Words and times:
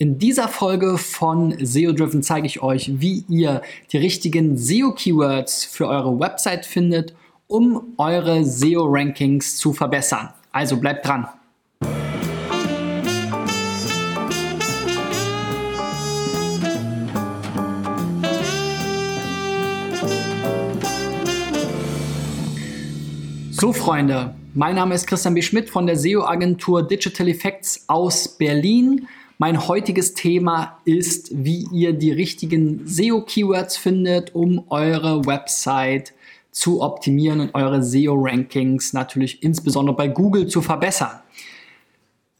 In 0.00 0.16
dieser 0.16 0.46
Folge 0.46 0.96
von 0.96 1.56
SEO 1.60 1.90
Driven 1.90 2.22
zeige 2.22 2.46
ich 2.46 2.62
euch, 2.62 3.00
wie 3.00 3.24
ihr 3.28 3.62
die 3.90 3.96
richtigen 3.96 4.56
SEO-Keywords 4.56 5.64
für 5.64 5.88
eure 5.88 6.20
Website 6.20 6.64
findet, 6.64 7.16
um 7.48 7.94
eure 7.96 8.44
SEO-Rankings 8.44 9.56
zu 9.56 9.72
verbessern. 9.72 10.28
Also 10.52 10.76
bleibt 10.76 11.04
dran. 11.04 11.26
So 23.50 23.72
Freunde, 23.72 24.36
mein 24.54 24.76
Name 24.76 24.94
ist 24.94 25.08
Christian 25.08 25.34
B. 25.34 25.42
Schmidt 25.42 25.68
von 25.68 25.88
der 25.88 25.96
SEO-Agentur 25.96 26.86
Digital 26.86 27.26
Effects 27.26 27.82
aus 27.88 28.28
Berlin. 28.38 29.08
Mein 29.40 29.68
heutiges 29.68 30.14
Thema 30.14 30.80
ist, 30.84 31.30
wie 31.32 31.68
ihr 31.72 31.92
die 31.92 32.10
richtigen 32.10 32.84
SEO-Keywords 32.84 33.76
findet, 33.76 34.34
um 34.34 34.64
eure 34.68 35.26
Website 35.26 36.12
zu 36.50 36.82
optimieren 36.82 37.38
und 37.38 37.54
eure 37.54 37.84
SEO-Rankings 37.84 38.94
natürlich 38.94 39.44
insbesondere 39.44 39.94
bei 39.94 40.08
Google 40.08 40.48
zu 40.48 40.60
verbessern. 40.60 41.20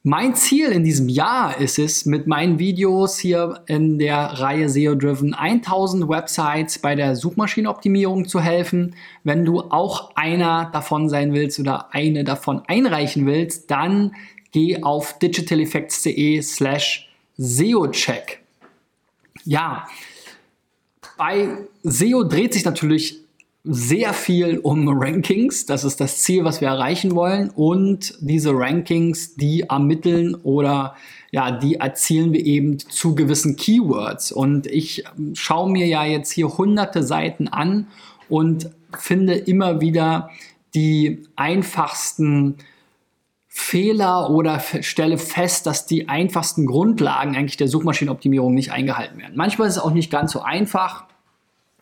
Mein 0.02 0.34
Ziel 0.34 0.70
in 0.70 0.82
diesem 0.82 1.08
Jahr 1.08 1.60
ist 1.60 1.78
es, 1.78 2.04
mit 2.04 2.26
meinen 2.26 2.58
Videos 2.58 3.18
hier 3.18 3.62
in 3.66 4.00
der 4.00 4.18
Reihe 4.40 4.68
SEO 4.68 4.96
Driven 4.96 5.34
1000 5.34 6.08
Websites 6.08 6.80
bei 6.80 6.96
der 6.96 7.14
Suchmaschinenoptimierung 7.14 8.26
zu 8.26 8.40
helfen. 8.40 8.96
Wenn 9.22 9.44
du 9.44 9.60
auch 9.60 10.16
einer 10.16 10.70
davon 10.72 11.08
sein 11.08 11.32
willst 11.32 11.60
oder 11.60 11.94
eine 11.94 12.24
davon 12.24 12.62
einreichen 12.66 13.24
willst, 13.26 13.70
dann 13.70 14.12
geh 14.58 14.82
auf 14.82 15.18
digitaleffects.de 15.18 16.42
slash 16.42 17.08
SEO-Check. 17.36 18.40
Ja, 19.44 19.86
bei 21.16 21.48
SEO 21.82 22.24
dreht 22.24 22.54
sich 22.54 22.64
natürlich 22.64 23.20
sehr 23.64 24.14
viel 24.14 24.58
um 24.58 24.88
Rankings. 24.88 25.66
Das 25.66 25.84
ist 25.84 26.00
das 26.00 26.22
Ziel, 26.22 26.44
was 26.44 26.60
wir 26.60 26.68
erreichen 26.68 27.14
wollen. 27.14 27.50
Und 27.50 28.14
diese 28.20 28.50
Rankings, 28.52 29.36
die 29.36 29.62
ermitteln 29.62 30.34
oder 30.36 30.96
ja, 31.30 31.50
die 31.50 31.74
erzielen 31.76 32.32
wir 32.32 32.44
eben 32.44 32.78
zu 32.78 33.14
gewissen 33.14 33.56
Keywords. 33.56 34.32
Und 34.32 34.66
ich 34.66 35.04
schaue 35.34 35.70
mir 35.70 35.86
ja 35.86 36.04
jetzt 36.04 36.32
hier 36.32 36.56
hunderte 36.56 37.02
Seiten 37.02 37.48
an 37.48 37.88
und 38.28 38.70
finde 38.98 39.34
immer 39.34 39.80
wieder 39.80 40.30
die 40.74 41.24
einfachsten 41.36 42.56
Fehler 43.60 44.30
oder 44.30 44.60
stelle 44.60 45.18
fest, 45.18 45.66
dass 45.66 45.84
die 45.84 46.08
einfachsten 46.08 46.64
Grundlagen 46.64 47.36
eigentlich 47.36 47.56
der 47.56 47.66
Suchmaschinenoptimierung 47.66 48.54
nicht 48.54 48.70
eingehalten 48.70 49.18
werden. 49.18 49.34
Manchmal 49.36 49.66
ist 49.66 49.76
es 49.76 49.82
auch 49.82 49.90
nicht 49.90 50.12
ganz 50.12 50.30
so 50.30 50.42
einfach, 50.42 51.04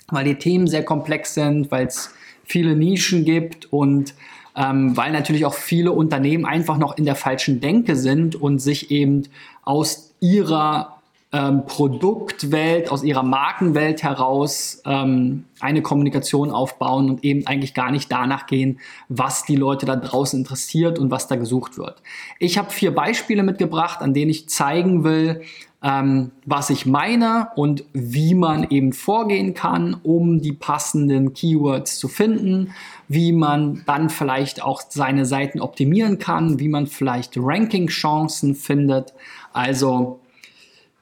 weil 0.09 0.25
die 0.25 0.37
Themen 0.37 0.67
sehr 0.69 0.85
komplex 0.85 1.35
sind, 1.35 1.71
weil 1.71 1.87
es 1.87 2.11
viele 2.45 2.75
Nischen 2.75 3.27
gibt 3.27 3.73
und 3.73 4.15
ähm, 4.57 4.97
weil 4.97 5.13
natürlich 5.13 5.45
auch 5.45 5.53
viele 5.53 5.93
Unternehmen 5.93 6.47
einfach 6.47 6.79
noch 6.79 6.97
in 6.97 7.05
der 7.05 7.15
falschen 7.15 7.61
Denke 7.61 7.95
sind 7.95 8.35
und 8.35 8.59
sich 8.59 8.91
eben 8.91 9.25
aus 9.63 10.15
ihrer 10.19 10.96
ähm, 11.37 11.67
Produktwelt, 11.67 12.91
aus 12.91 13.05
ihrer 13.05 13.23
Markenwelt 13.23 14.03
heraus 14.03 14.81
ähm, 14.87 15.45
eine 15.61 15.83
Kommunikation 15.83 16.51
aufbauen 16.51 17.11
und 17.11 17.25
eben 17.25 17.47
eigentlich 17.47 17.75
gar 17.75 17.91
nicht 17.91 18.11
danach 18.11 18.47
gehen, 18.47 18.81
was 19.11 19.45
die 19.45 19.57
Leute 19.57 19.85
da 19.85 19.97
draußen 19.97 20.39
interessiert 20.39 20.99
und 20.99 21.11
was 21.11 21.29
da 21.29 21.37
gesucht 21.37 21.77
wird. 21.77 22.01
Ich 22.39 22.57
habe 22.57 22.71
vier 22.71 22.95
Beispiele 22.95 23.43
mitgebracht, 23.43 24.01
an 24.01 24.15
denen 24.15 24.31
ich 24.31 24.49
zeigen 24.49 25.05
will, 25.05 25.43
ähm, 25.83 26.31
was 26.47 26.71
ich 26.71 26.87
meine 26.87 27.49
und 27.55 27.85
wie 27.93 28.35
man 28.35 28.71
eben 28.71 28.95
vorgehen 28.95 29.53
kann, 29.53 29.95
um 30.03 30.41
die 30.41 30.55
passenden 30.55 31.35
Keywords 31.35 31.99
zu 31.99 32.09
finden, 32.09 32.73
wie 33.09 33.33
man 33.33 33.83
dann 33.85 34.09
vielleicht 34.09 34.63
auch 34.63 34.81
seine 34.89 35.27
Seiten 35.27 35.61
optimieren 35.61 36.19
kann, 36.19 36.61
wie 36.61 36.71
man 36.71 36.87
vielleicht 36.87 37.35
Ranking-Chancen 37.37 38.55
findet. 38.55 39.13
Also 39.53 40.19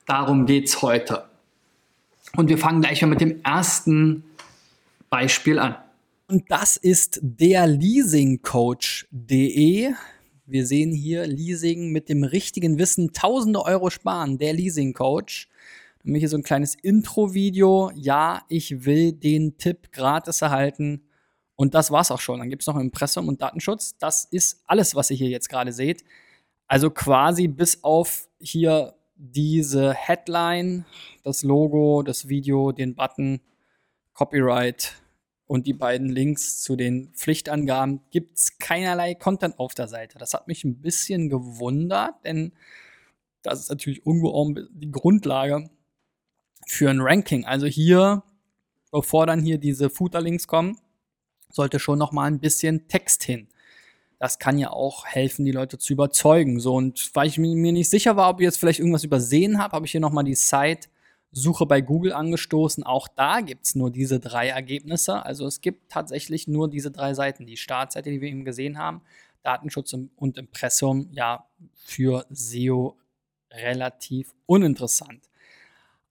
Darum 0.06 0.46
geht 0.46 0.68
es 0.68 0.80
heute. 0.82 1.24
Und 2.36 2.48
wir 2.48 2.58
fangen 2.58 2.82
gleich 2.82 3.02
mal 3.02 3.08
mit 3.08 3.20
dem 3.20 3.40
ersten 3.42 4.22
Beispiel 5.08 5.58
an. 5.58 5.74
Und 6.28 6.48
das 6.50 6.76
ist 6.76 7.18
der 7.22 7.66
Leasingcoach.de. 7.66 9.92
Wir 10.46 10.66
sehen 10.66 10.92
hier 10.92 11.26
Leasing 11.26 11.90
mit 11.90 12.08
dem 12.08 12.22
richtigen 12.24 12.78
Wissen 12.78 13.12
tausende 13.12 13.64
Euro 13.64 13.90
sparen, 13.90 14.38
der 14.38 14.52
Leasingcoach. 14.52 15.48
Und 16.04 16.14
hier 16.16 16.28
so 16.28 16.36
ein 16.36 16.42
kleines 16.42 16.74
Intro-Video. 16.74 17.90
Ja, 17.94 18.42
ich 18.48 18.84
will 18.84 19.12
den 19.12 19.56
Tipp 19.56 19.92
gratis 19.92 20.42
erhalten. 20.42 21.02
Und 21.56 21.74
das 21.74 21.90
war's 21.90 22.10
auch 22.10 22.20
schon. 22.20 22.40
Dann 22.40 22.50
gibt 22.50 22.62
es 22.62 22.66
noch 22.66 22.78
Impressum 22.78 23.28
und 23.28 23.40
Datenschutz. 23.40 23.96
Das 23.98 24.24
ist 24.24 24.60
alles, 24.66 24.94
was 24.94 25.10
ihr 25.10 25.16
hier 25.16 25.30
jetzt 25.30 25.48
gerade 25.48 25.72
seht. 25.72 26.04
Also 26.66 26.90
quasi 26.90 27.48
bis 27.48 27.82
auf 27.84 28.28
hier 28.38 28.94
diese 29.16 29.94
Headline, 29.94 30.84
das 31.22 31.42
Logo, 31.42 32.02
das 32.02 32.28
Video, 32.28 32.72
den 32.72 32.94
Button, 32.94 33.40
Copyright 34.12 34.94
und 35.46 35.66
die 35.66 35.72
beiden 35.72 36.08
Links 36.08 36.62
zu 36.62 36.76
den 36.76 37.12
Pflichtangaben 37.14 38.00
gibt 38.10 38.38
es 38.38 38.58
keinerlei 38.58 39.14
Content 39.14 39.58
auf 39.58 39.74
der 39.74 39.88
Seite. 39.88 40.18
Das 40.18 40.34
hat 40.34 40.48
mich 40.48 40.64
ein 40.64 40.80
bisschen 40.80 41.28
gewundert, 41.28 42.14
denn 42.24 42.52
das 43.42 43.60
ist 43.60 43.68
natürlich 43.68 44.06
irgendwo 44.06 44.54
die 44.72 44.90
Grundlage 44.90 45.70
für 46.66 46.90
ein 46.90 47.00
Ranking. 47.00 47.44
Also 47.44 47.66
hier, 47.66 48.22
bevor 48.90 49.26
dann 49.26 49.42
hier 49.42 49.58
diese 49.58 49.90
Footer-Links 49.90 50.46
kommen, 50.46 50.78
sollte 51.50 51.78
schon 51.78 51.98
noch 51.98 52.12
mal 52.12 52.24
ein 52.24 52.40
bisschen 52.40 52.88
Text 52.88 53.22
hin 53.22 53.48
das 54.24 54.38
kann 54.38 54.56
ja 54.56 54.70
auch 54.70 55.04
helfen, 55.04 55.44
die 55.44 55.52
Leute 55.52 55.76
zu 55.76 55.92
überzeugen. 55.92 56.58
So, 56.58 56.74
und 56.74 57.10
weil 57.12 57.26
ich 57.26 57.36
mir 57.36 57.72
nicht 57.72 57.90
sicher 57.90 58.16
war, 58.16 58.30
ob 58.30 58.40
ich 58.40 58.44
jetzt 58.44 58.56
vielleicht 58.56 58.78
irgendwas 58.78 59.04
übersehen 59.04 59.58
habe, 59.58 59.72
habe 59.72 59.84
ich 59.84 59.92
hier 59.92 60.00
nochmal 60.00 60.24
die 60.24 60.34
Site 60.34 60.88
Suche 61.30 61.66
bei 61.66 61.82
Google 61.82 62.14
angestoßen. 62.14 62.84
Auch 62.84 63.06
da 63.06 63.42
gibt 63.42 63.66
es 63.66 63.74
nur 63.74 63.90
diese 63.90 64.20
drei 64.20 64.48
Ergebnisse. 64.48 65.26
Also 65.26 65.46
es 65.46 65.60
gibt 65.60 65.90
tatsächlich 65.92 66.48
nur 66.48 66.70
diese 66.70 66.90
drei 66.90 67.12
Seiten. 67.12 67.44
Die 67.44 67.58
Startseite, 67.58 68.08
die 68.10 68.22
wir 68.22 68.30
eben 68.30 68.46
gesehen 68.46 68.78
haben, 68.78 69.02
Datenschutz 69.42 69.92
und 69.92 70.38
Impressum, 70.38 71.10
ja, 71.12 71.46
für 71.74 72.24
SEO 72.30 72.96
relativ 73.50 74.32
uninteressant. 74.46 75.28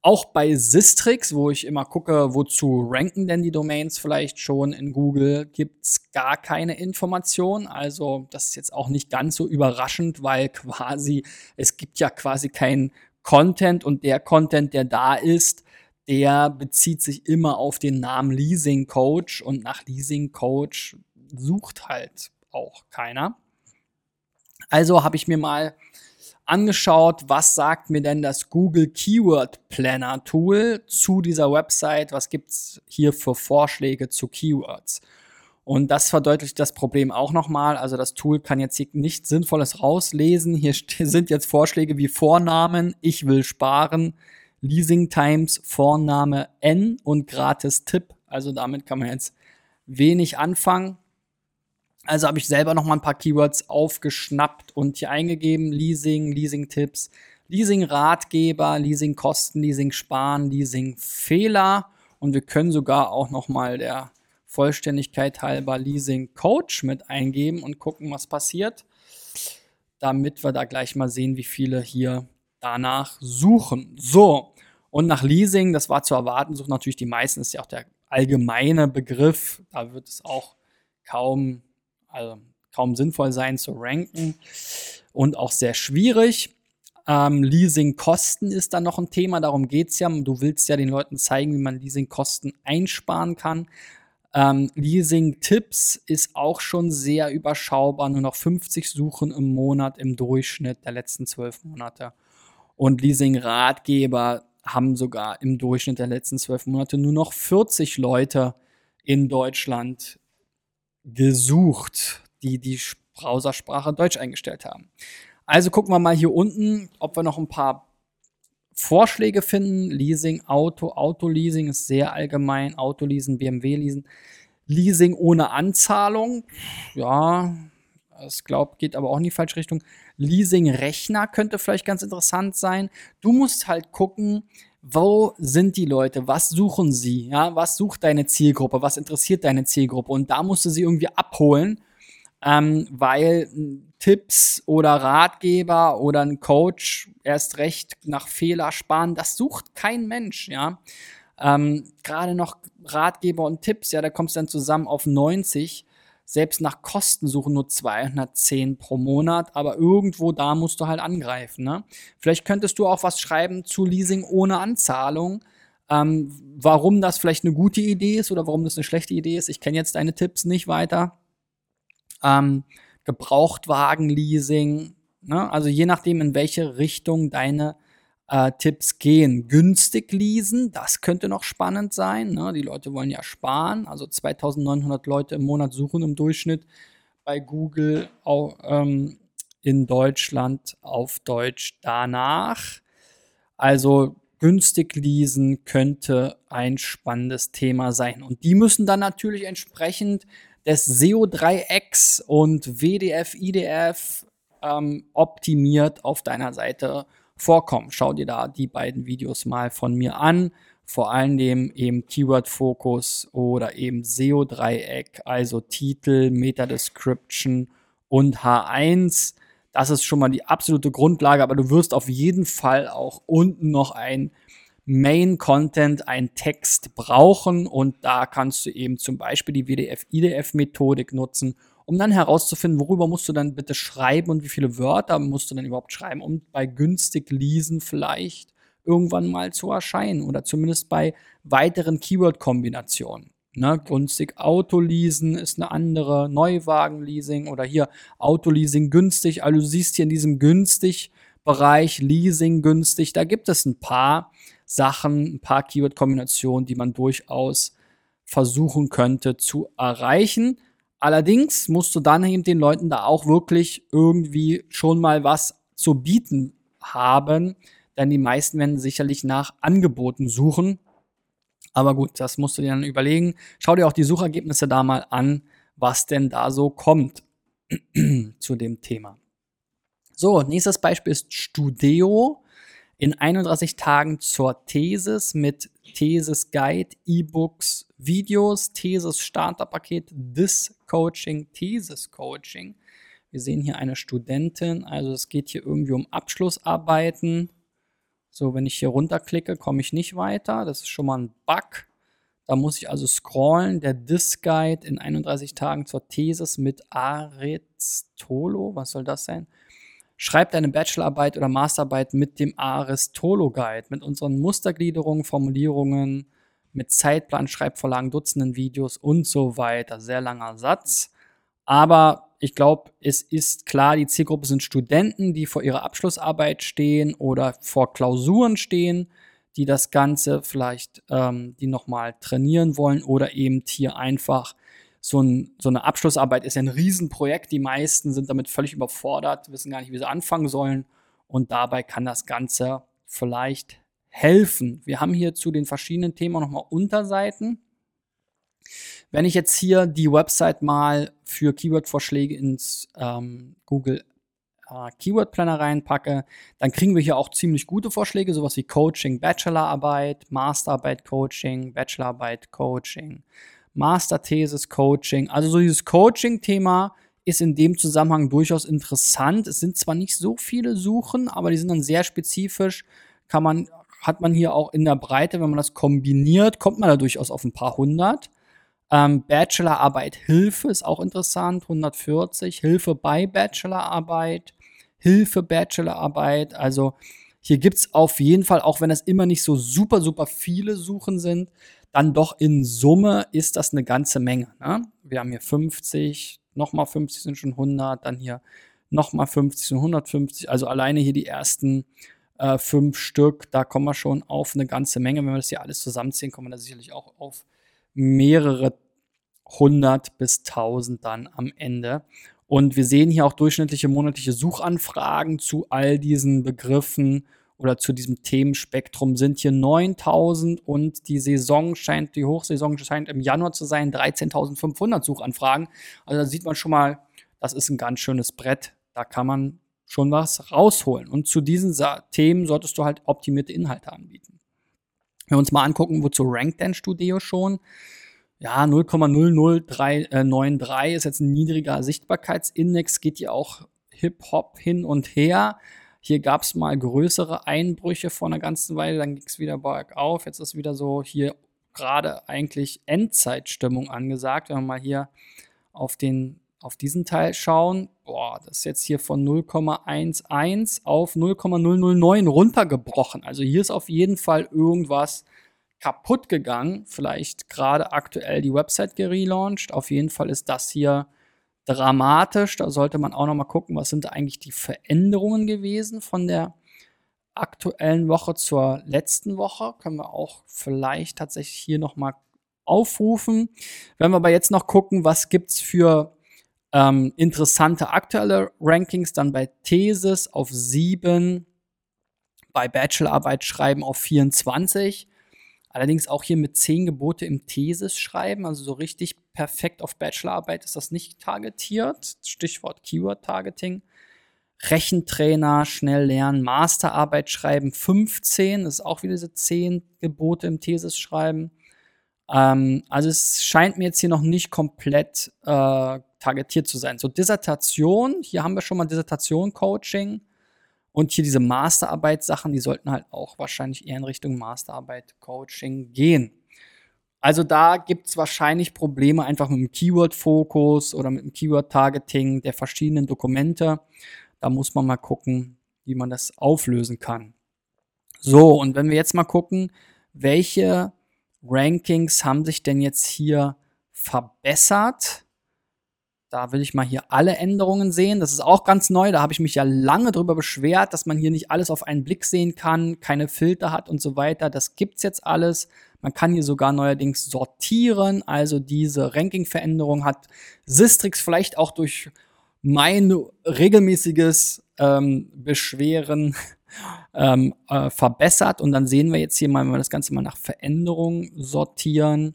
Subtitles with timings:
[0.06, 4.92] Auch bei Sistrix, wo ich immer gucke, wozu ranken denn die Domains vielleicht schon in
[4.92, 7.68] Google, gibt's gar keine Information.
[7.68, 11.24] Also das ist jetzt auch nicht ganz so überraschend, weil quasi
[11.56, 15.64] es gibt ja quasi keinen Content und der Content, der da ist,
[16.10, 20.98] der bezieht sich immer auf den Namen Leasing Coach und nach Leasing Coach
[21.34, 23.38] sucht halt auch keiner.
[24.70, 25.76] Also habe ich mir mal
[26.46, 32.82] angeschaut, was sagt mir denn das Google Keyword Planner Tool zu dieser Website, was gibt's
[32.88, 35.02] hier für Vorschläge zu Keywords.
[35.66, 37.78] Und das verdeutlicht das Problem auch nochmal.
[37.78, 40.56] Also das Tool kann jetzt hier nichts Sinnvolles rauslesen.
[40.56, 44.14] Hier sind jetzt Vorschläge wie Vornamen, ich will sparen,
[44.62, 48.14] Leasing Times, Vorname N und gratis Tipp.
[48.28, 49.34] Also damit kann man jetzt
[49.86, 50.98] wenig anfangen.
[52.06, 55.72] Also habe ich selber noch mal ein paar Keywords aufgeschnappt und hier eingegeben.
[55.72, 57.10] Leasing, Leasing-Tipps,
[57.48, 61.88] Leasing-Ratgeber, Leasing-Kosten, Leasing-Sparen, Leasing-Fehler.
[62.20, 64.12] Und wir können sogar auch noch mal der
[64.46, 68.86] Vollständigkeit halber Leasing-Coach mit eingeben und gucken, was passiert.
[70.00, 72.28] Damit wir da gleich mal sehen, wie viele hier
[72.60, 73.96] danach suchen.
[73.98, 74.54] So,
[74.90, 77.66] und nach Leasing, das war zu erwarten, suchen natürlich die meisten, das ist ja auch
[77.66, 79.62] der allgemeine Begriff.
[79.72, 80.56] Da wird es auch
[81.04, 81.64] kaum
[82.14, 82.40] also
[82.74, 84.36] kaum sinnvoll sein zu ranken
[85.12, 86.56] und auch sehr schwierig.
[87.06, 90.10] Ähm, Leasingkosten ist dann noch ein Thema, darum geht's ja.
[90.10, 93.68] Du willst ja den Leuten zeigen, wie man Leasingkosten einsparen kann.
[94.34, 100.84] Ähm, Leasing-Tipps ist auch schon sehr überschaubar, nur noch 50 Suchen im Monat im Durchschnitt
[100.86, 102.14] der letzten zwölf Monate.
[102.76, 108.56] Und Leasing-Ratgeber haben sogar im Durchschnitt der letzten zwölf Monate nur noch 40 Leute
[109.04, 110.20] in Deutschland
[111.04, 112.80] gesucht, die die
[113.14, 114.90] Browsersprache Deutsch eingestellt haben.
[115.46, 117.88] Also gucken wir mal hier unten, ob wir noch ein paar
[118.74, 119.92] Vorschläge finden.
[119.92, 122.78] Leasing, Auto, Autoleasing ist sehr allgemein.
[122.78, 124.06] Autoleasing, BMW-Leasing.
[124.66, 126.46] Leasing ohne Anzahlung.
[126.96, 127.56] Ja,
[128.10, 129.84] das glaube geht aber auch in die falsche Richtung.
[130.18, 132.90] Leasing-Rechner könnte vielleicht ganz interessant sein.
[133.22, 134.44] Du musst halt gucken,
[134.84, 136.28] wo sind die Leute?
[136.28, 137.30] Was suchen sie?
[137.30, 138.82] Ja, was sucht deine Zielgruppe?
[138.82, 140.12] Was interessiert deine Zielgruppe?
[140.12, 141.80] Und da musst du sie irgendwie abholen,
[142.44, 143.50] ähm, weil
[143.98, 150.50] Tipps oder Ratgeber oder ein Coach erst recht nach Fehler sparen, das sucht kein Mensch,
[150.50, 150.80] ja.
[151.40, 155.86] Ähm, Gerade noch Ratgeber und Tipps, ja, da kommst du dann zusammen auf 90.
[156.26, 161.64] Selbst nach Kosten suchen nur 210 pro Monat, aber irgendwo da musst du halt angreifen.
[161.66, 161.84] Ne?
[162.18, 165.44] Vielleicht könntest du auch was schreiben zu Leasing ohne Anzahlung.
[165.90, 169.50] Ähm, warum das vielleicht eine gute Idee ist oder warum das eine schlechte Idee ist.
[169.50, 171.20] Ich kenne jetzt deine Tipps nicht weiter.
[172.24, 172.64] Ähm,
[173.04, 174.96] Gebrauchtwagenleasing.
[175.22, 175.52] Ne?
[175.52, 177.76] Also je nachdem, in welche Richtung deine
[178.34, 179.48] äh, Tipps gehen.
[179.48, 182.32] Günstig leasen, das könnte noch spannend sein.
[182.32, 182.52] Ne?
[182.54, 183.88] Die Leute wollen ja sparen.
[183.88, 186.66] Also 2900 Leute im Monat suchen im Durchschnitt
[187.24, 189.20] bei Google auch, ähm,
[189.62, 192.80] in Deutschland auf Deutsch danach.
[193.56, 198.24] Also günstig leasen könnte ein spannendes Thema sein.
[198.24, 200.26] Und die müssen dann natürlich entsprechend
[200.66, 204.26] des SEO-Dreiecks und WDF, IDF
[204.64, 207.92] ähm, optimiert auf deiner Seite vorkommen.
[207.92, 210.52] Schau dir da die beiden Videos mal von mir an.
[210.86, 217.70] Vor allem eben Keyword-Fokus oder eben SEO-Dreieck, also Titel, Meta-Description
[218.10, 219.36] und H1.
[219.72, 223.72] Das ist schon mal die absolute Grundlage, aber du wirst auf jeden Fall auch unten
[223.72, 224.32] noch ein
[224.86, 231.56] Main Content, ein Text brauchen und da kannst du eben zum Beispiel die WDF-IDF-Methodik nutzen,
[231.86, 235.56] um dann herauszufinden, worüber musst du dann bitte schreiben und wie viele Wörter musst du
[235.56, 238.54] dann überhaupt schreiben, um bei günstig lesen vielleicht
[238.86, 241.14] irgendwann mal zu erscheinen oder zumindest bei
[241.44, 243.32] weiteren Keyword-Kombinationen.
[243.56, 247.88] Ne, günstig Autoleasen ist eine andere, Neuwagenleasing oder hier
[248.18, 249.44] Autoleasing günstig.
[249.44, 251.12] Also du siehst hier in diesem günstig
[251.44, 254.32] Bereich Leasing günstig, da gibt es ein paar
[254.66, 257.76] Sachen, ein paar Keyword-Kombinationen, die man durchaus
[258.24, 260.58] versuchen könnte zu erreichen.
[261.04, 265.96] Allerdings musst du dann eben den Leuten da auch wirklich irgendwie schon mal was zu
[265.96, 267.58] bieten haben,
[267.98, 270.80] denn die meisten werden sicherlich nach Angeboten suchen.
[271.74, 273.36] Aber gut, das musst du dir dann überlegen.
[273.60, 275.42] Schau dir auch die Suchergebnisse da mal an,
[275.76, 277.26] was denn da so kommt
[278.40, 279.20] zu dem Thema.
[280.16, 282.43] So, nächstes Beispiel ist Studeo
[283.04, 292.10] in 31 Tagen zur Thesis mit Thesis Guide, E-Books, Videos, Thesis Starterpaket, This Coaching, Thesis
[292.12, 292.76] Coaching.
[293.32, 297.50] Wir sehen hier eine Studentin, also es geht hier irgendwie um Abschlussarbeiten.
[298.30, 300.64] So, wenn ich hier runterklicke, komme ich nicht weiter.
[300.64, 301.86] Das ist schon mal ein Bug.
[302.46, 303.82] Da muss ich also scrollen.
[303.82, 308.74] Der This Guide in 31 Tagen zur Thesis mit Aristolo.
[308.76, 309.48] Was soll das sein?
[310.26, 316.28] Schreib deine Bachelorarbeit oder Masterarbeit mit dem Aristolo Guide, mit unseren Mustergliederungen, Formulierungen,
[316.72, 320.00] mit Zeitplan, Schreibvorlagen, Dutzenden Videos und so weiter.
[320.00, 321.12] Sehr langer Satz.
[321.66, 327.16] Aber ich glaube, es ist klar, die Zielgruppe sind Studenten, die vor ihrer Abschlussarbeit stehen
[327.16, 329.10] oder vor Klausuren stehen,
[329.58, 334.56] die das Ganze vielleicht, ähm, die nochmal trainieren wollen oder eben hier einfach
[335.06, 337.52] so, ein, so eine Abschlussarbeit ist ja ein Riesenprojekt.
[337.52, 340.86] Die meisten sind damit völlig überfordert, wissen gar nicht, wie sie anfangen sollen.
[341.28, 344.82] Und dabei kann das Ganze vielleicht helfen.
[344.86, 347.62] Wir haben hier zu den verschiedenen Themen nochmal Unterseiten.
[349.12, 354.06] Wenn ich jetzt hier die Website mal für Keyword-Vorschläge ins ähm, Google
[354.70, 356.24] äh, Keyword Planner reinpacke,
[356.60, 362.52] dann kriegen wir hier auch ziemlich gute Vorschläge, sowas wie Coaching, Bachelorarbeit, Masterarbeit Coaching, Bachelorarbeit
[362.52, 363.24] Coaching,
[363.74, 365.30] Masterthesis Coaching.
[365.30, 369.48] Also so dieses Coaching-Thema ist in dem Zusammenhang durchaus interessant.
[369.48, 372.84] Es sind zwar nicht so viele Suchen, aber die sind dann sehr spezifisch.
[373.28, 373.68] Kann man,
[374.02, 377.32] hat man hier auch in der Breite, wenn man das kombiniert, kommt man da durchaus
[377.32, 378.30] auf ein paar hundert.
[378.92, 382.60] Ähm, Bachelorarbeit Hilfe ist auch interessant, 140.
[382.60, 384.54] Hilfe bei Bachelorarbeit.
[384.98, 386.54] Hilfe Bachelorarbeit.
[386.54, 386.94] Also
[387.40, 391.20] hier gibt's auf jeden Fall, auch wenn es immer nicht so super, super viele Suchen
[391.20, 391.50] sind,
[391.94, 394.54] dann doch in Summe ist das eine ganze Menge.
[394.60, 394.82] Ne?
[395.04, 398.42] Wir haben hier 50, nochmal 50 sind schon 100, dann hier
[398.90, 400.50] nochmal 50 sind 150.
[400.50, 401.86] Also alleine hier die ersten
[402.40, 405.20] äh, fünf Stück, da kommen wir schon auf eine ganze Menge.
[405.20, 407.46] Wenn wir das hier alles zusammenziehen, kommen wir da sicherlich auch auf
[407.94, 408.74] mehrere
[409.46, 412.04] 100 bis 1000 dann am Ende.
[412.48, 417.28] Und wir sehen hier auch durchschnittliche monatliche Suchanfragen zu all diesen Begriffen
[417.64, 423.22] oder zu diesem Themenspektrum sind hier 9000 und die Saison scheint, die Hochsaison scheint im
[423.22, 425.70] Januar zu sein, 13.500 Suchanfragen.
[426.06, 427.00] Also da sieht man schon mal,
[427.40, 428.74] das ist ein ganz schönes Brett.
[428.94, 431.08] Da kann man schon was rausholen.
[431.08, 431.74] Und zu diesen
[432.12, 434.42] Themen solltest du halt optimierte Inhalte anbieten.
[435.28, 437.60] Wenn wir uns mal angucken, wozu rankt denn Studio schon?
[438.40, 445.60] Ja, 0,00393 äh, ist jetzt ein niedriger Sichtbarkeitsindex, geht ja auch Hip-Hop hin und her.
[446.06, 450.26] Hier gab es mal größere Einbrüche vor einer ganzen Weile, dann ging es wieder bergauf.
[450.26, 451.34] Jetzt ist wieder so hier
[451.74, 454.50] gerade eigentlich Endzeitstimmung angesagt.
[454.50, 455.08] Wenn wir mal hier
[455.72, 462.28] auf den auf diesen Teil schauen, boah, das ist jetzt hier von 0,11 auf 0,009
[462.28, 463.24] runtergebrochen.
[463.24, 465.24] Also hier ist auf jeden Fall irgendwas
[465.80, 466.84] kaputt gegangen.
[466.86, 469.74] Vielleicht gerade aktuell die Website gelauncht.
[469.74, 471.08] Auf jeden Fall ist das hier
[471.66, 472.56] dramatisch.
[472.58, 476.54] Da sollte man auch noch mal gucken, was sind eigentlich die Veränderungen gewesen von der
[477.36, 479.74] aktuellen Woche zur letzten Woche.
[479.80, 482.14] Können wir auch vielleicht tatsächlich hier noch mal
[482.66, 483.50] aufrufen.
[483.98, 486.16] Wenn wir aber jetzt noch gucken, was gibt's für
[486.72, 491.46] ähm, interessante aktuelle Rankings, dann bei Thesis auf 7,
[492.52, 495.08] bei Bachelorarbeit schreiben auf 24
[495.74, 500.64] Allerdings auch hier mit zehn Gebote im Thesis schreiben, also so richtig perfekt auf Bachelorarbeit
[500.64, 502.18] ist das nicht targetiert.
[502.24, 503.82] Stichwort Keyword-Targeting.
[504.62, 510.98] Rechentrainer, schnell lernen, Masterarbeit schreiben, 15, das ist auch wieder diese zehn Gebote im Thesis
[510.98, 511.52] schreiben.
[512.32, 516.98] Ähm, also es scheint mir jetzt hier noch nicht komplett äh, targetiert zu sein.
[517.00, 520.22] So Dissertation, hier haben wir schon mal Dissertation-Coaching.
[520.94, 526.32] Und hier diese Masterarbeit-Sachen, die sollten halt auch wahrscheinlich eher in Richtung Masterarbeit-Coaching gehen.
[527.20, 532.54] Also da gibt es wahrscheinlich Probleme einfach mit dem Keyword-Fokus oder mit dem Keyword-Targeting der
[532.54, 533.80] verschiedenen Dokumente.
[534.40, 537.34] Da muss man mal gucken, wie man das auflösen kann.
[538.20, 539.72] So, und wenn wir jetzt mal gucken,
[540.14, 540.94] welche
[541.44, 543.58] Rankings haben sich denn jetzt hier
[543.92, 545.23] verbessert?
[546.34, 548.20] Da will ich mal hier alle Änderungen sehen.
[548.20, 549.12] Das ist auch ganz neu.
[549.12, 552.04] Da habe ich mich ja lange drüber beschwert, dass man hier nicht alles auf einen
[552.04, 554.50] Blick sehen kann, keine Filter hat und so weiter.
[554.50, 555.68] Das gibt's jetzt alles.
[556.02, 558.24] Man kann hier sogar neuerdings sortieren.
[558.28, 560.26] Also diese Ranking-Veränderung hat
[560.66, 562.10] Sistrix vielleicht auch durch
[562.64, 563.14] mein
[563.46, 566.36] regelmäßiges ähm, Beschweren
[567.14, 568.60] ähm, äh, verbessert.
[568.60, 572.34] Und dann sehen wir jetzt hier mal, wenn wir das Ganze mal nach Veränderung sortieren.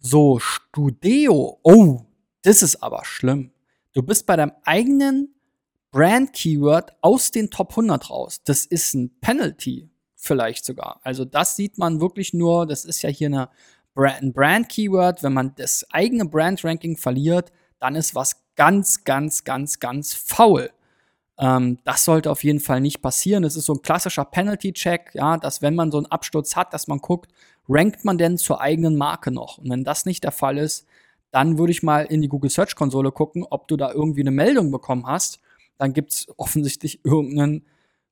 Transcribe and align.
So, 0.00 0.40
Studeo. 0.40 1.60
Oh, 1.62 2.06
das 2.42 2.62
ist 2.62 2.82
aber 2.82 3.04
schlimm. 3.04 3.52
Du 3.92 4.02
bist 4.02 4.26
bei 4.26 4.36
deinem 4.36 4.52
eigenen 4.64 5.34
Brand-Keyword 5.90 6.92
aus 7.00 7.30
den 7.30 7.50
Top 7.50 7.70
100 7.70 8.10
raus. 8.10 8.40
Das 8.44 8.64
ist 8.64 8.94
ein 8.94 9.10
Penalty 9.20 9.90
vielleicht 10.14 10.64
sogar. 10.64 11.00
Also 11.02 11.24
das 11.24 11.56
sieht 11.56 11.78
man 11.78 12.00
wirklich 12.00 12.34
nur, 12.34 12.66
das 12.66 12.84
ist 12.84 13.02
ja 13.02 13.10
hier 13.10 13.28
eine 13.28 13.48
ein 13.96 14.32
Brand-Keyword. 14.32 15.22
Wenn 15.22 15.32
man 15.32 15.54
das 15.56 15.84
eigene 15.90 16.24
Brand-Ranking 16.24 16.96
verliert, 16.96 17.52
dann 17.78 17.94
ist 17.96 18.14
was 18.14 18.36
ganz, 18.56 19.04
ganz, 19.04 19.44
ganz, 19.44 19.80
ganz 19.80 20.14
faul. 20.14 20.70
Ähm, 21.38 21.78
das 21.84 22.04
sollte 22.04 22.30
auf 22.30 22.44
jeden 22.44 22.60
Fall 22.60 22.80
nicht 22.80 23.02
passieren. 23.02 23.44
Es 23.44 23.56
ist 23.56 23.66
so 23.66 23.74
ein 23.74 23.82
klassischer 23.82 24.24
Penalty-Check, 24.24 25.10
ja, 25.14 25.36
dass 25.38 25.62
wenn 25.62 25.74
man 25.74 25.90
so 25.90 25.98
einen 25.98 26.06
Absturz 26.06 26.56
hat, 26.56 26.72
dass 26.72 26.86
man 26.86 26.98
guckt, 26.98 27.30
rankt 27.68 28.04
man 28.04 28.18
denn 28.18 28.38
zur 28.38 28.60
eigenen 28.60 28.96
Marke 28.96 29.30
noch? 29.30 29.58
Und 29.58 29.70
wenn 29.70 29.84
das 29.84 30.06
nicht 30.06 30.24
der 30.24 30.32
Fall 30.32 30.58
ist, 30.58 30.86
dann 31.30 31.58
würde 31.58 31.72
ich 31.72 31.82
mal 31.82 32.06
in 32.06 32.22
die 32.22 32.28
Google 32.28 32.50
Search 32.50 32.74
Konsole 32.74 33.12
gucken, 33.12 33.44
ob 33.48 33.68
du 33.68 33.76
da 33.76 33.92
irgendwie 33.92 34.20
eine 34.20 34.30
Meldung 34.30 34.70
bekommen 34.70 35.06
hast. 35.06 35.40
Dann 35.78 35.92
gibt 35.92 36.12
es 36.12 36.26
offensichtlich 36.36 37.00
irgendein 37.04 37.64